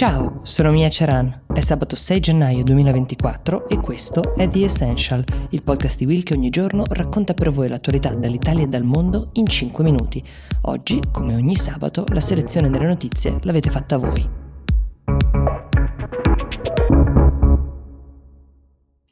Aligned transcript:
Ciao, 0.00 0.40
sono 0.44 0.70
Mia 0.70 0.88
Ceran. 0.88 1.42
È 1.52 1.60
sabato 1.60 1.94
6 1.94 2.20
gennaio 2.20 2.62
2024 2.62 3.68
e 3.68 3.76
questo 3.76 4.34
è 4.34 4.48
The 4.48 4.64
Essential, 4.64 5.22
il 5.50 5.62
podcast 5.62 5.98
di 5.98 6.06
Will 6.06 6.22
che 6.22 6.32
ogni 6.32 6.48
giorno 6.48 6.84
racconta 6.88 7.34
per 7.34 7.50
voi 7.50 7.68
l'attualità 7.68 8.14
dall'Italia 8.14 8.64
e 8.64 8.68
dal 8.68 8.84
mondo 8.84 9.28
in 9.34 9.46
5 9.46 9.84
minuti. 9.84 10.24
Oggi, 10.62 11.02
come 11.12 11.34
ogni 11.34 11.54
sabato, 11.54 12.06
la 12.14 12.20
selezione 12.22 12.70
delle 12.70 12.86
notizie 12.86 13.40
l'avete 13.42 13.68
fatta 13.68 13.98
voi. 13.98 14.39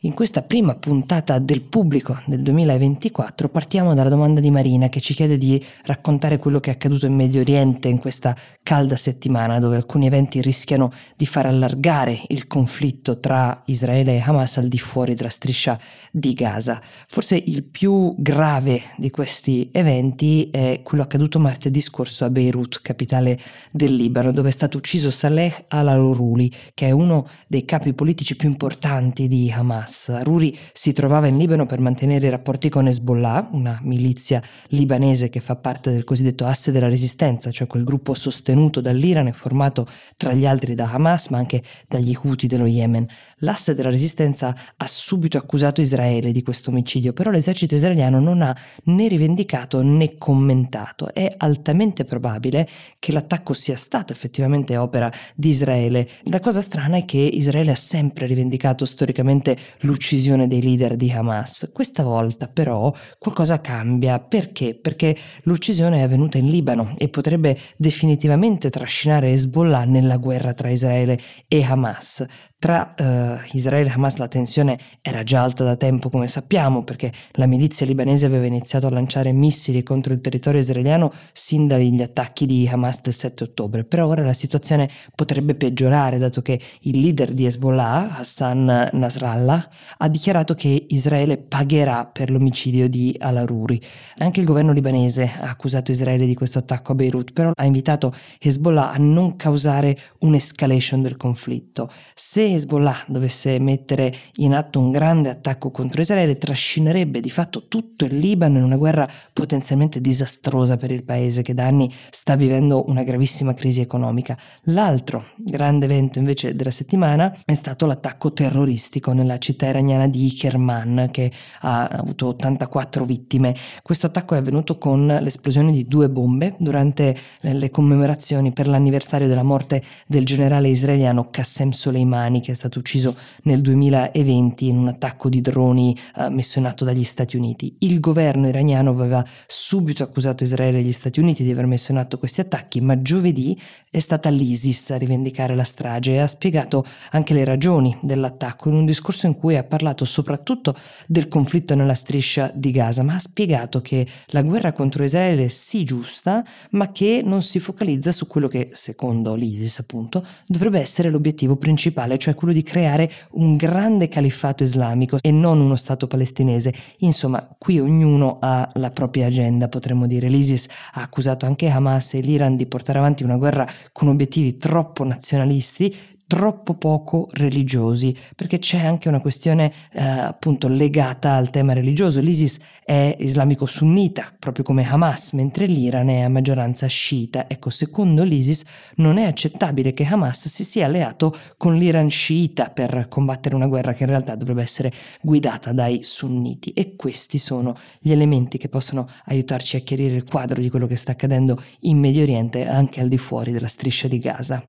In 0.03 0.15
questa 0.15 0.43
prima 0.43 0.77
puntata 0.77 1.41
del 1.41 1.63
pubblico 1.63 2.21
del 2.27 2.41
2024 2.43 3.49
partiamo 3.49 3.95
dalla 3.95 4.09
domanda 4.09 4.39
di 4.39 4.49
Marina 4.49 4.89
che 4.89 5.01
ci 5.01 5.13
chiede 5.13 5.37
di 5.37 5.61
raccontare 5.87 6.39
quello 6.39 6.61
che 6.61 6.71
è 6.71 6.75
accaduto 6.75 7.07
in 7.07 7.17
Medio 7.17 7.41
Oriente 7.41 7.89
in 7.89 7.99
questa 7.99 8.37
calda 8.63 8.95
settimana 8.95 9.59
dove 9.59 9.75
alcuni 9.75 10.07
eventi 10.07 10.41
rischiano 10.41 10.93
di 11.17 11.27
far 11.27 11.47
allargare 11.47 12.17
il 12.29 12.47
conflitto 12.47 13.19
tra 13.19 13.61
Israele 13.65 14.15
e 14.15 14.23
Hamas 14.25 14.59
al 14.59 14.69
di 14.69 14.79
fuori 14.79 15.17
della 15.17 15.31
striscia 15.31 15.77
di 16.13 16.33
Gaza. 16.33 16.81
Forse 17.09 17.35
il 17.35 17.65
più 17.65 18.15
grave 18.19 18.83
di 18.99 19.11
questi 19.11 19.69
eventi 19.73 20.49
è 20.53 20.81
quello 20.85 21.03
accaduto 21.03 21.41
martedì 21.41 21.81
scorso 21.81 22.25
a 22.25 22.31
Beirut, 22.31 22.83
capitale 22.83 23.37
del 23.73 23.97
Libano, 23.97 24.31
dove 24.31 24.51
è 24.51 24.53
stato 24.53 24.79
ucciso 24.79 25.11
Saleh 25.11 25.65
al-Aluruli, 25.67 26.53
che 26.73 26.87
è 26.87 26.91
uno 26.93 27.27
dei 27.49 27.65
capi 27.65 27.95
politici 27.95 28.37
più 28.37 28.49
importanti 28.49 29.27
di 29.27 29.51
Hamas. 29.51 29.87
Hamas. 29.89 30.09
Aruri 30.11 30.57
si 30.73 30.93
trovava 30.93 31.27
in 31.27 31.39
Libano 31.39 31.67
per 31.67 31.81
mantenere 31.81 32.27
i 32.27 32.31
rapporti 32.31 32.69
con 32.69 32.87
Hezbollah, 32.87 33.49
una 33.53 33.81
milizia 33.83 34.43
libanese 34.69 35.31
che 35.31 35.41
fa 35.41 35.57
parte 35.57 35.91
del 35.91 36.05
cosiddetto 36.05 36.45
asse 36.45 36.71
della 36.71 36.89
resistenza, 36.89 37.51
cioè 37.51 37.67
quel 37.67 37.85
gruppo 37.85 38.15
sostenuto 38.15 38.81
dall'Iran 38.81 39.29
e 39.29 39.33
formato 39.33 39.87
tra 40.17 40.33
gli 40.33 40.47
altri 40.47 40.75
da 40.75 40.91
Hamas 40.93 41.29
ma 41.29 41.39
anche 41.39 41.63
dagli 41.89 42.15
Houthi 42.15 42.47
dello 42.47 42.67
Yemen. 42.67 43.07
L'asse 43.39 43.75
della 43.75 43.91
resistenza 43.91 44.55
ha 44.77 44.87
subito 44.87 45.39
accusato 45.39 45.81
Israele 45.81 46.33
di 46.33 46.43
questo 46.43 46.71
omicidio, 46.71 47.13
però 47.13 47.31
l'esercito 47.31 47.75
israeliano 47.75 48.21
non 48.21 48.43
ha 48.43 48.57
né 48.85 49.09
rivendicato 49.09 49.83
né 49.83 50.17
commentato. 50.17 51.13
È 51.13 51.35
altamente 51.39 52.05
probabile 52.05 52.69
che 52.99 53.13
l'attacco 53.13 53.55
sia 53.55 53.77
stato 53.77 54.13
effettivamente 54.13 54.77
opera 54.77 55.11
di 55.35 55.49
Israele. 55.49 56.09
La 56.25 56.41
cosa 56.41 56.61
strana 56.61 56.99
è 56.99 57.05
che 57.05 57.19
Israele 57.19 57.71
ha 57.71 57.77
sempre 57.77 58.27
rivendicato 58.27 58.85
storicamente 58.85 59.57
l'uccisione 59.81 60.47
dei 60.47 60.63
leader 60.63 60.97
di 60.97 61.11
Hamas. 61.11 61.71
Questa 61.73 62.03
volta 62.03 62.49
però 62.49 62.93
qualcosa 63.19 63.61
cambia. 63.61 64.19
Perché? 64.19 64.75
Perché 64.75 65.17
l'uccisione 65.43 65.99
è 65.99 66.03
avvenuta 66.03 66.39
in 66.39 66.49
Libano 66.49 66.95
e 66.97 67.09
potrebbe 67.09 67.59
definitivamente 67.77 68.71
trascinare 68.71 69.33
Hezbollah 69.33 69.85
nella 69.85 70.17
guerra 70.17 70.55
tra 70.55 70.71
Israele 70.71 71.19
e 71.47 71.63
Hamas. 71.63 72.27
Tra 72.61 72.93
uh, 72.99 73.39
Israele 73.53 73.89
e 73.89 73.93
Hamas 73.93 74.17
la 74.17 74.27
tensione 74.27 74.81
era 75.01 75.23
già 75.23 75.45
alta 75.45 75.63
da 75.63 75.77
tempo, 75.77 76.09
come 76.09 76.27
sappiamo, 76.27 76.83
perché 76.83 77.13
la 77.35 77.47
milizia 77.47 77.87
libanese 77.87 78.27
aveva 78.27 78.47
iniziato 78.47 78.89
a 78.89 78.91
lanciare 78.91 79.31
missili 79.31 79.85
contro 79.85 80.13
il 80.13 80.21
territorio 80.21 80.59
israeliano 80.59 81.13
sin 81.33 81.69
dagli 81.69 82.03
attacchi 82.03 82.47
di 82.47 82.67
Hamas 82.67 83.01
del 83.01 83.15
7 83.15 83.45
ottobre. 83.45 83.85
Però 83.85 84.09
ora 84.09 84.25
la 84.25 84.33
situazione 84.33 84.91
potrebbe 85.15 85.55
peggiorare, 85.55 86.19
dato 86.19 86.43
che 86.43 86.61
il 86.81 86.99
leader 86.99 87.33
di 87.33 87.47
Hezbollah, 87.47 88.19
Hassan 88.19 88.91
Nasrallah, 88.93 89.71
ha 89.99 90.09
dichiarato 90.09 90.55
che 90.55 90.87
Israele 90.89 91.39
pagherà 91.39 92.07
per 92.07 92.29
l'omicidio 92.29 92.89
di 92.89 93.15
Al-Aruri. 93.21 93.81
Anche 94.17 94.41
il 94.41 94.47
governo 94.47 94.73
libanese 94.73 95.31
ha 95.41 95.49
accusato 95.49 95.93
Israele 95.93 96.27
di 96.27 96.35
questo 96.35 96.59
attacco 96.59 96.91
a 96.91 96.97
Beirut, 96.97 97.33
però 97.33 97.53
ha 97.55 97.65
invitato 97.65 98.13
Hezbollah 98.41 98.91
a 98.91 98.97
non 98.99 99.37
causare 99.37 99.97
un'escalation 100.19 101.03
del 101.03 101.17
conflitto. 101.17 101.89
Se 102.15 102.47
Hezbollah 102.55 103.05
dovesse 103.07 103.59
mettere 103.59 104.15
in 104.37 104.55
atto 104.55 104.79
un 104.79 104.91
grande 104.91 105.31
attacco 105.31 105.71
contro 105.71 106.01
Israele, 106.01 106.39
trascinerebbe 106.39 107.21
di 107.21 107.31
fatto 107.31 107.69
tutto 107.69 108.05
il 108.05 108.17
Libano 108.17 108.59
in 108.59 108.65
una 108.65 108.77
guerra 108.77 109.09
potenzialmente 109.33 110.01
disastrosa 110.01 110.77
per 110.77 110.91
il 110.91 111.05
paese 111.05 111.43
che 111.43 111.55
da 111.55 111.67
anni 111.67 111.93
sta 112.11 112.37
vivendo 112.37 112.89
una 112.89 113.03
gravissima 113.03 113.55
crisi 113.55 113.81
economica. 113.81 114.37
L'altro 114.65 115.25
grande 115.37 115.87
evento 115.87 116.19
invece 116.19 116.55
della 116.55 116.71
settimana 116.71 117.37
è 117.45 117.55
stato 117.55 117.87
l'attacco 117.87 118.33
terroristico 118.33 119.13
nella 119.13 119.39
città 119.39 119.67
iraniana 119.67 120.07
di 120.09 120.33
Kerman 120.33 121.09
che 121.11 121.31
ha 121.61 121.87
avuto 121.87 122.29
84 122.29 123.05
vittime. 123.05 123.55
Questo 123.83 124.07
attacco 124.07 124.35
è 124.35 124.39
avvenuto 124.39 124.79
con 124.79 125.07
l'esplosione 125.07 125.73
di 125.73 125.87
due 125.87 126.09
bombe 126.09 126.55
durante 126.59 127.17
le 127.41 127.71
commemorazioni 127.71 128.53
per 128.53 128.69
l'anniversario 128.69 129.29
della 129.29 129.43
morte 129.43 129.83
del 130.07 130.25
generale 130.25 130.69
israeliano 130.69 131.29
Qassem 131.31 131.71
Soleimani 131.71 132.38
Soleimani 132.39 132.41
che 132.41 132.53
è 132.53 132.55
stato 132.55 132.79
ucciso 132.79 133.17
nel 133.43 133.61
2020 133.61 134.69
in 134.69 134.77
un 134.79 134.89
attacco 134.89 135.29
di 135.29 135.41
droni 135.41 135.97
eh, 136.17 136.29
messo 136.31 136.59
in 136.59 136.67
atto 136.67 136.85
dagli 136.85 137.05
Stati 137.05 137.37
Uniti. 137.37 137.77
Il 137.81 138.01
governo 138.01 138.49
iraniano 138.49 138.91
aveva 138.91 139.25
subito 139.47 140.03
accusato 140.03 140.45
Israele 140.45 140.79
e 140.79 140.83
gli 140.83 140.93
Stati 140.93 141.21
Uniti 141.21 141.43
di 141.43 141.51
aver 141.51 141.67
messo 141.67 141.93
in 141.93 141.99
atto 141.99 142.19
questi 142.19 142.41
attacchi, 142.41 142.81
ma 142.81 143.01
giovedì 143.01 143.59
è 143.91 143.99
stata 143.99 144.29
l'ISIS 144.29 144.91
a 144.91 144.97
rivendicare 144.97 145.55
la 145.55 145.65
strage 145.65 146.13
e 146.13 146.19
ha 146.19 146.27
spiegato 146.27 146.85
anche 147.11 147.35
le 147.35 147.45
ragioni 147.45 147.97
dell'attacco 148.03 148.69
in 148.69 148.77
un 148.77 148.85
discorso 148.85 149.27
in 149.27 149.37
cui 149.37 149.57
ha 149.57 149.65
parlato 149.65 150.05
soprattutto 150.05 150.75
del 151.07 151.29
conflitto 151.29 151.75
nella 151.75 151.95
striscia 151.95 152.51
di 152.55 152.71
Gaza, 152.71 153.03
ma 153.03 153.15
ha 153.15 153.19
spiegato 153.19 153.81
che 153.81 154.07
la 154.27 154.43
guerra 154.43 154.73
contro 154.73 155.05
Israele 155.05 155.45
è 155.45 155.49
sì 155.49 155.85
giusta, 155.85 156.45
ma 156.71 156.93
che 156.93 157.23
non 157.25 157.43
si 157.43 157.61
focalizza 157.61 158.13
su 158.13 158.27
quello 158.27 158.49
che, 158.49 158.69
secondo 158.73 159.35
l'ISIS 159.35 159.81
appunto, 159.81 160.25
dovrebbe 160.47 160.79
essere 160.81 161.11
l'obiettivo 161.11 161.57
principale, 161.57 162.19
cioè 162.19 162.28
cioè 162.29 162.35
quello 162.35 162.53
di 162.53 162.63
creare 162.63 163.11
un 163.33 163.57
grande 163.57 164.09
califfato 164.09 164.63
islamico 164.63 165.19
e 165.21 165.31
non 165.31 165.61
uno 165.61 165.77
Stato 165.77 166.07
palestinese. 166.07 166.75
Insomma, 166.99 167.49
qui 167.57 167.79
ognuno 167.79 168.39
ha 168.41 168.69
la 168.75 168.91
propria 168.91 169.27
agenda, 169.27 169.69
potremmo 169.69 170.07
dire. 170.07 170.29
L'ISIS 170.29 170.67
ha 170.93 171.03
accusato 171.03 171.47
anche 171.47 171.69
Hamas 171.69 172.15
e 172.15 172.21
l'Iran 172.21 172.57
di 172.57 172.67
portare 172.67 172.99
avanti 172.99 173.23
una 173.23 173.37
guerra 173.37 173.67
con 173.93 174.09
obiettivi 174.09 174.57
troppo 174.57 175.05
nazionalisti, 175.05 175.95
troppo 176.29 176.75
poco 176.75 177.27
religiosi, 177.33 178.15
perché 178.37 178.59
c'è 178.59 178.85
anche 178.85 179.09
una 179.09 179.21
questione 179.21 179.73
eh, 179.93 180.03
appunto 180.03 180.69
legata 180.69 181.33
al 181.33 181.49
tema 181.49 181.73
religioso. 181.73 182.21
L'ISIS 182.21 182.59
è 182.85 183.17
islamico 183.19 183.65
sunnita, 183.65 184.31
proprio 184.39 184.63
come 184.63 184.87
Hamas, 184.87 185.33
mentre 185.33 185.65
l'Iran 185.65 186.11
è 186.11 186.21
a 186.21 186.29
maggioranza 186.29 186.87
sciita. 186.87 187.49
Ecco, 187.49 187.71
secondo 187.71 188.25
l'ISIS 188.25 188.63
non 188.97 189.17
è 189.17 189.25
accettabile 189.25 189.95
che 189.95 190.05
Hamas 190.05 190.49
si 190.49 190.65
sia 190.65 190.85
alleato 190.85 191.35
con 191.57 191.77
l'Iran 191.77 192.11
sciita 192.11 192.69
per 192.69 193.07
combattere 193.09 193.55
una 193.55 193.67
guerra 193.67 193.95
che 193.95 194.03
in 194.03 194.11
realtà 194.11 194.35
dovrebbe 194.35 194.63
essere 194.63 194.93
guidata 195.23 195.73
dai 195.73 196.03
sunniti. 196.03 196.73
E 196.73 196.95
questi 196.95 197.39
sono 197.39 197.75
gli 198.01 198.13
elementi 198.13 198.59
che 198.59 198.69
possono 198.69 199.09
aiutarci 199.25 199.77
a 199.77 199.81
chiarire 199.81 200.15
il 200.15 200.25
quadro 200.25 200.61
di 200.61 200.69
quello 200.69 200.87
che 200.87 200.97
sta 200.97 201.13
accadendo 201.13 201.59
in 201.81 201.99
Medio 201.99 202.23
Oriente 202.23 202.69
anche 202.69 203.01
al 203.01 203.09
di 203.09 203.17
fuori 203.17 203.51
della 203.51 203.67
striscia 203.67 204.09
di 204.09 204.19
Gaza. 204.19 204.63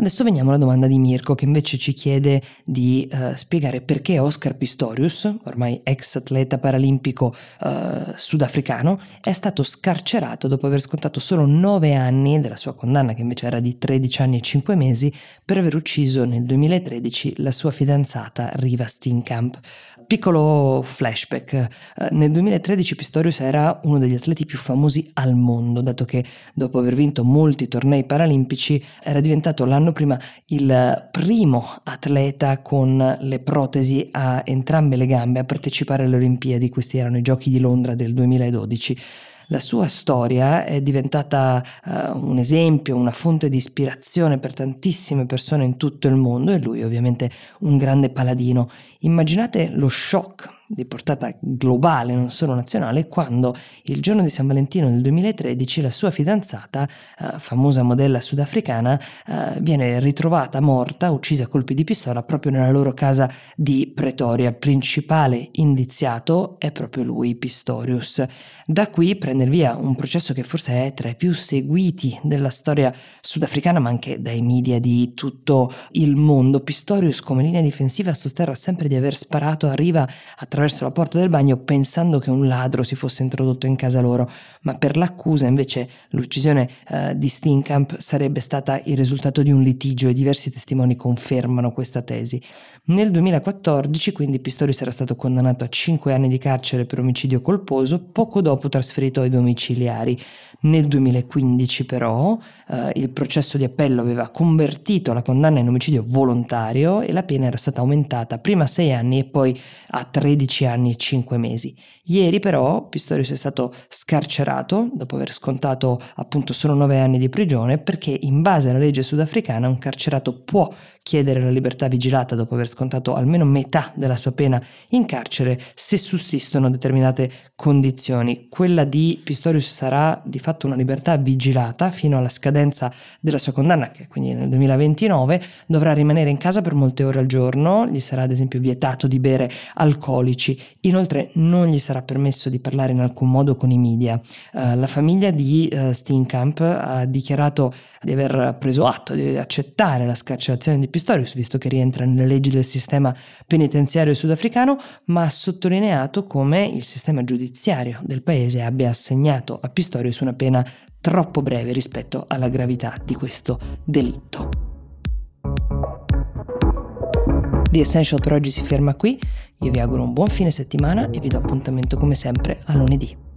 Adesso 0.00 0.22
veniamo 0.22 0.50
alla 0.50 0.60
domanda 0.60 0.86
di 0.86 0.96
Mirko 0.96 1.34
che 1.34 1.44
invece 1.44 1.76
ci 1.76 1.92
chiede 1.92 2.40
di 2.64 3.08
uh, 3.10 3.34
spiegare 3.34 3.80
perché 3.80 4.20
Oscar 4.20 4.56
Pistorius, 4.56 5.28
ormai 5.46 5.80
ex 5.82 6.14
atleta 6.14 6.58
paralimpico 6.58 7.34
uh, 7.62 8.12
sudafricano, 8.14 9.00
è 9.20 9.32
stato 9.32 9.64
scarcerato 9.64 10.46
dopo 10.46 10.68
aver 10.68 10.80
scontato 10.80 11.18
solo 11.18 11.46
9 11.46 11.96
anni 11.96 12.38
della 12.38 12.54
sua 12.54 12.76
condanna, 12.76 13.12
che 13.12 13.22
invece 13.22 13.46
era 13.46 13.58
di 13.58 13.76
13 13.76 14.22
anni 14.22 14.36
e 14.36 14.40
5 14.40 14.76
mesi, 14.76 15.12
per 15.44 15.58
aver 15.58 15.74
ucciso 15.74 16.24
nel 16.24 16.44
2013 16.44 17.34
la 17.38 17.50
sua 17.50 17.72
fidanzata 17.72 18.52
Riva 18.54 18.86
Steenkamp. 18.86 19.58
Piccolo 20.06 20.80
flashback, 20.80 21.66
uh, 21.96 22.06
nel 22.12 22.30
2013 22.30 22.94
Pistorius 22.94 23.40
era 23.40 23.80
uno 23.82 23.98
degli 23.98 24.14
atleti 24.14 24.46
più 24.46 24.58
famosi 24.58 25.10
al 25.14 25.34
mondo, 25.34 25.80
dato 25.80 26.04
che 26.04 26.24
dopo 26.54 26.78
aver 26.78 26.94
vinto 26.94 27.24
molti 27.24 27.66
tornei 27.66 28.04
paralimpici 28.04 28.80
era 29.02 29.18
diventato 29.18 29.64
l'anno 29.64 29.86
l'anno 29.88 29.92
prima 29.92 30.18
il 30.46 31.08
primo 31.10 31.64
atleta 31.84 32.60
con 32.60 33.18
le 33.20 33.38
protesi 33.40 34.08
a 34.12 34.42
entrambe 34.44 34.96
le 34.96 35.06
gambe 35.06 35.40
a 35.40 35.44
partecipare 35.44 36.04
alle 36.04 36.16
Olimpiadi, 36.16 36.68
questi 36.68 36.98
erano 36.98 37.16
i 37.16 37.22
Giochi 37.22 37.50
di 37.50 37.58
Londra 37.60 37.94
del 37.94 38.12
2012 38.12 38.98
la 39.50 39.60
sua 39.60 39.88
storia 39.88 40.66
è 40.66 40.82
diventata 40.82 41.64
uh, 41.86 42.18
un 42.18 42.36
esempio, 42.36 42.96
una 42.96 43.12
fonte 43.12 43.48
di 43.48 43.56
ispirazione 43.56 44.36
per 44.36 44.52
tantissime 44.52 45.24
persone 45.24 45.64
in 45.64 45.78
tutto 45.78 46.06
il 46.06 46.16
mondo 46.16 46.52
e 46.52 46.60
lui 46.60 46.82
ovviamente 46.82 47.30
un 47.60 47.78
grande 47.78 48.10
paladino. 48.10 48.68
Immaginate 48.98 49.70
lo 49.72 49.88
shock 49.88 50.57
di 50.70 50.84
portata 50.84 51.34
globale, 51.40 52.14
non 52.14 52.30
solo 52.30 52.54
nazionale, 52.54 53.08
quando 53.08 53.56
il 53.84 54.02
giorno 54.02 54.20
di 54.20 54.28
San 54.28 54.46
Valentino 54.46 54.88
del 54.88 55.00
2013 55.00 55.80
la 55.80 55.90
sua 55.90 56.10
fidanzata, 56.10 56.86
eh, 57.18 57.38
famosa 57.38 57.82
modella 57.82 58.20
sudafricana, 58.20 59.00
eh, 59.26 59.60
viene 59.60 59.98
ritrovata 59.98 60.60
morta, 60.60 61.10
uccisa 61.10 61.44
a 61.44 61.46
colpi 61.46 61.72
di 61.72 61.84
pistola 61.84 62.22
proprio 62.22 62.52
nella 62.52 62.70
loro 62.70 62.92
casa 62.92 63.30
di 63.56 63.90
Pretoria. 63.94 64.52
Principale 64.52 65.48
indiziato 65.52 66.56
è 66.58 66.70
proprio 66.70 67.02
lui, 67.02 67.34
Pistorius. 67.34 68.22
Da 68.66 68.88
qui 68.88 69.16
prende 69.16 69.44
il 69.44 69.50
via 69.50 69.74
un 69.74 69.96
processo 69.96 70.34
che 70.34 70.42
forse 70.42 70.84
è 70.84 70.92
tra 70.92 71.08
i 71.08 71.16
più 71.16 71.32
seguiti 71.32 72.18
della 72.22 72.50
storia 72.50 72.94
sudafricana, 73.20 73.78
ma 73.78 73.88
anche 73.88 74.20
dai 74.20 74.42
media 74.42 74.78
di 74.78 75.14
tutto 75.14 75.72
il 75.92 76.14
mondo. 76.14 76.60
Pistorius 76.60 77.20
come 77.20 77.42
linea 77.42 77.62
difensiva 77.62 78.12
sosterra 78.12 78.54
sempre 78.54 78.88
di 78.88 78.94
aver 78.94 79.16
sparato 79.16 79.66
a 79.66 79.72
riva 79.72 80.06
attraverso 80.36 80.56
attraverso 80.58 80.84
la 80.84 80.90
porta 80.90 81.20
del 81.20 81.28
bagno 81.28 81.56
pensando 81.56 82.18
che 82.18 82.30
un 82.30 82.48
ladro 82.48 82.82
si 82.82 82.96
fosse 82.96 83.22
introdotto 83.22 83.66
in 83.66 83.76
casa 83.76 84.00
loro, 84.00 84.28
ma 84.62 84.76
per 84.76 84.96
l'accusa 84.96 85.46
invece 85.46 85.88
l'uccisione 86.10 86.68
eh, 86.88 87.16
di 87.16 87.28
Steenkamp 87.28 87.98
sarebbe 87.98 88.40
stata 88.40 88.80
il 88.84 88.96
risultato 88.96 89.42
di 89.42 89.52
un 89.52 89.62
litigio 89.62 90.08
e 90.08 90.12
diversi 90.12 90.50
testimoni 90.50 90.96
confermano 90.96 91.72
questa 91.72 92.02
tesi. 92.02 92.42
Nel 92.86 93.10
2014 93.10 94.12
quindi 94.12 94.40
Pistorius 94.40 94.80
era 94.80 94.90
stato 94.90 95.14
condannato 95.14 95.62
a 95.62 95.68
5 95.68 96.12
anni 96.12 96.26
di 96.26 96.38
carcere 96.38 96.86
per 96.86 96.98
omicidio 96.98 97.40
colposo, 97.40 98.00
poco 98.00 98.40
dopo 98.40 98.68
trasferito 98.68 99.20
ai 99.20 99.28
domiciliari. 99.28 100.18
Nel 100.60 100.88
2015 100.88 101.84
però 101.84 102.36
eh, 102.68 102.92
il 102.94 103.10
processo 103.10 103.58
di 103.58 103.64
appello 103.64 104.00
aveva 104.00 104.28
convertito 104.30 105.12
la 105.12 105.22
condanna 105.22 105.60
in 105.60 105.68
omicidio 105.68 106.02
volontario 106.04 107.00
e 107.00 107.12
la 107.12 107.22
pena 107.22 107.46
era 107.46 107.58
stata 107.58 107.80
aumentata 107.80 108.38
prima 108.38 108.64
a 108.64 108.66
6 108.66 108.92
anni 108.92 109.18
e 109.20 109.24
poi 109.24 109.56
a 109.90 110.04
13 110.04 110.47
12 110.48 110.64
anni 110.64 110.92
e 110.92 110.96
5 110.96 111.36
mesi. 111.36 111.76
Ieri 112.04 112.40
però 112.40 112.88
Pistorius 112.88 113.30
è 113.32 113.36
stato 113.36 113.72
scarcerato 113.88 114.88
dopo 114.94 115.14
aver 115.16 115.32
scontato 115.32 116.00
appunto 116.16 116.54
solo 116.54 116.72
9 116.72 116.98
anni 116.98 117.18
di 117.18 117.28
prigione 117.28 117.76
perché 117.76 118.16
in 118.18 118.40
base 118.40 118.70
alla 118.70 118.78
legge 118.78 119.02
sudafricana 119.02 119.68
un 119.68 119.78
carcerato 119.78 120.32
può 120.32 120.72
chiedere 121.08 121.40
la 121.40 121.48
libertà 121.48 121.88
vigilata 121.88 122.34
dopo 122.34 122.52
aver 122.52 122.68
scontato 122.68 123.14
almeno 123.14 123.46
metà 123.46 123.92
della 123.94 124.16
sua 124.16 124.32
pena 124.32 124.62
in 124.88 125.06
carcere 125.06 125.58
se 125.74 125.96
sussistono 125.96 126.68
determinate 126.68 127.30
condizioni. 127.54 128.48
Quella 128.50 128.84
di 128.84 129.18
Pistorius 129.24 129.72
sarà 129.72 130.20
di 130.22 130.38
fatto 130.38 130.66
una 130.66 130.76
libertà 130.76 131.16
vigilata 131.16 131.90
fino 131.90 132.18
alla 132.18 132.28
scadenza 132.28 132.92
della 133.20 133.38
sua 133.38 133.52
condanna, 133.52 133.90
che 133.90 134.06
quindi 134.06 134.34
nel 134.34 134.48
2029 134.48 135.42
dovrà 135.66 135.94
rimanere 135.94 136.28
in 136.28 136.36
casa 136.36 136.60
per 136.60 136.74
molte 136.74 137.04
ore 137.04 137.20
al 137.20 137.26
giorno, 137.26 137.86
gli 137.86 138.00
sarà 138.00 138.22
ad 138.22 138.30
esempio 138.30 138.60
vietato 138.60 139.06
di 139.06 139.18
bere 139.18 139.50
alcolici, 139.74 140.37
inoltre 140.82 141.30
non 141.34 141.66
gli 141.66 141.78
sarà 141.78 142.02
permesso 142.02 142.48
di 142.48 142.58
parlare 142.58 142.92
in 142.92 143.00
alcun 143.00 143.30
modo 143.30 143.56
con 143.56 143.70
i 143.70 143.78
media. 143.78 144.20
Uh, 144.52 144.76
la 144.76 144.86
famiglia 144.86 145.30
di 145.30 145.68
uh, 145.72 145.92
Steenkamp 145.92 146.60
ha 146.60 147.04
dichiarato 147.04 147.72
di 148.00 148.12
aver 148.12 148.56
preso 148.58 148.86
atto, 148.86 149.14
di 149.14 149.36
accettare 149.36 150.06
la 150.06 150.14
scarcerazione 150.14 150.78
di 150.78 150.88
Pistorius, 150.88 151.34
visto 151.34 151.58
che 151.58 151.68
rientra 151.68 152.04
nelle 152.04 152.26
leggi 152.26 152.50
del 152.50 152.64
sistema 152.64 153.14
penitenziario 153.46 154.14
sudafricano, 154.14 154.78
ma 155.06 155.22
ha 155.22 155.30
sottolineato 155.30 156.24
come 156.24 156.64
il 156.66 156.82
sistema 156.82 157.24
giudiziario 157.24 158.00
del 158.02 158.22
paese 158.22 158.62
abbia 158.62 158.90
assegnato 158.90 159.58
a 159.60 159.68
Pistorius 159.68 160.20
una 160.20 160.34
pena 160.34 160.66
troppo 161.00 161.42
breve 161.42 161.72
rispetto 161.72 162.24
alla 162.28 162.48
gravità 162.48 162.94
di 163.04 163.14
questo 163.14 163.58
delitto. 163.84 164.67
The 167.70 167.80
Essential 167.80 168.20
per 168.20 168.32
oggi 168.32 168.50
si 168.50 168.62
ferma 168.62 168.94
qui, 168.94 169.20
io 169.58 169.70
vi 169.70 169.78
auguro 169.78 170.02
un 170.02 170.14
buon 170.14 170.28
fine 170.28 170.50
settimana 170.50 171.10
e 171.10 171.20
vi 171.20 171.28
do 171.28 171.36
appuntamento 171.36 171.98
come 171.98 172.14
sempre 172.14 172.60
a 172.64 172.74
lunedì. 172.74 173.27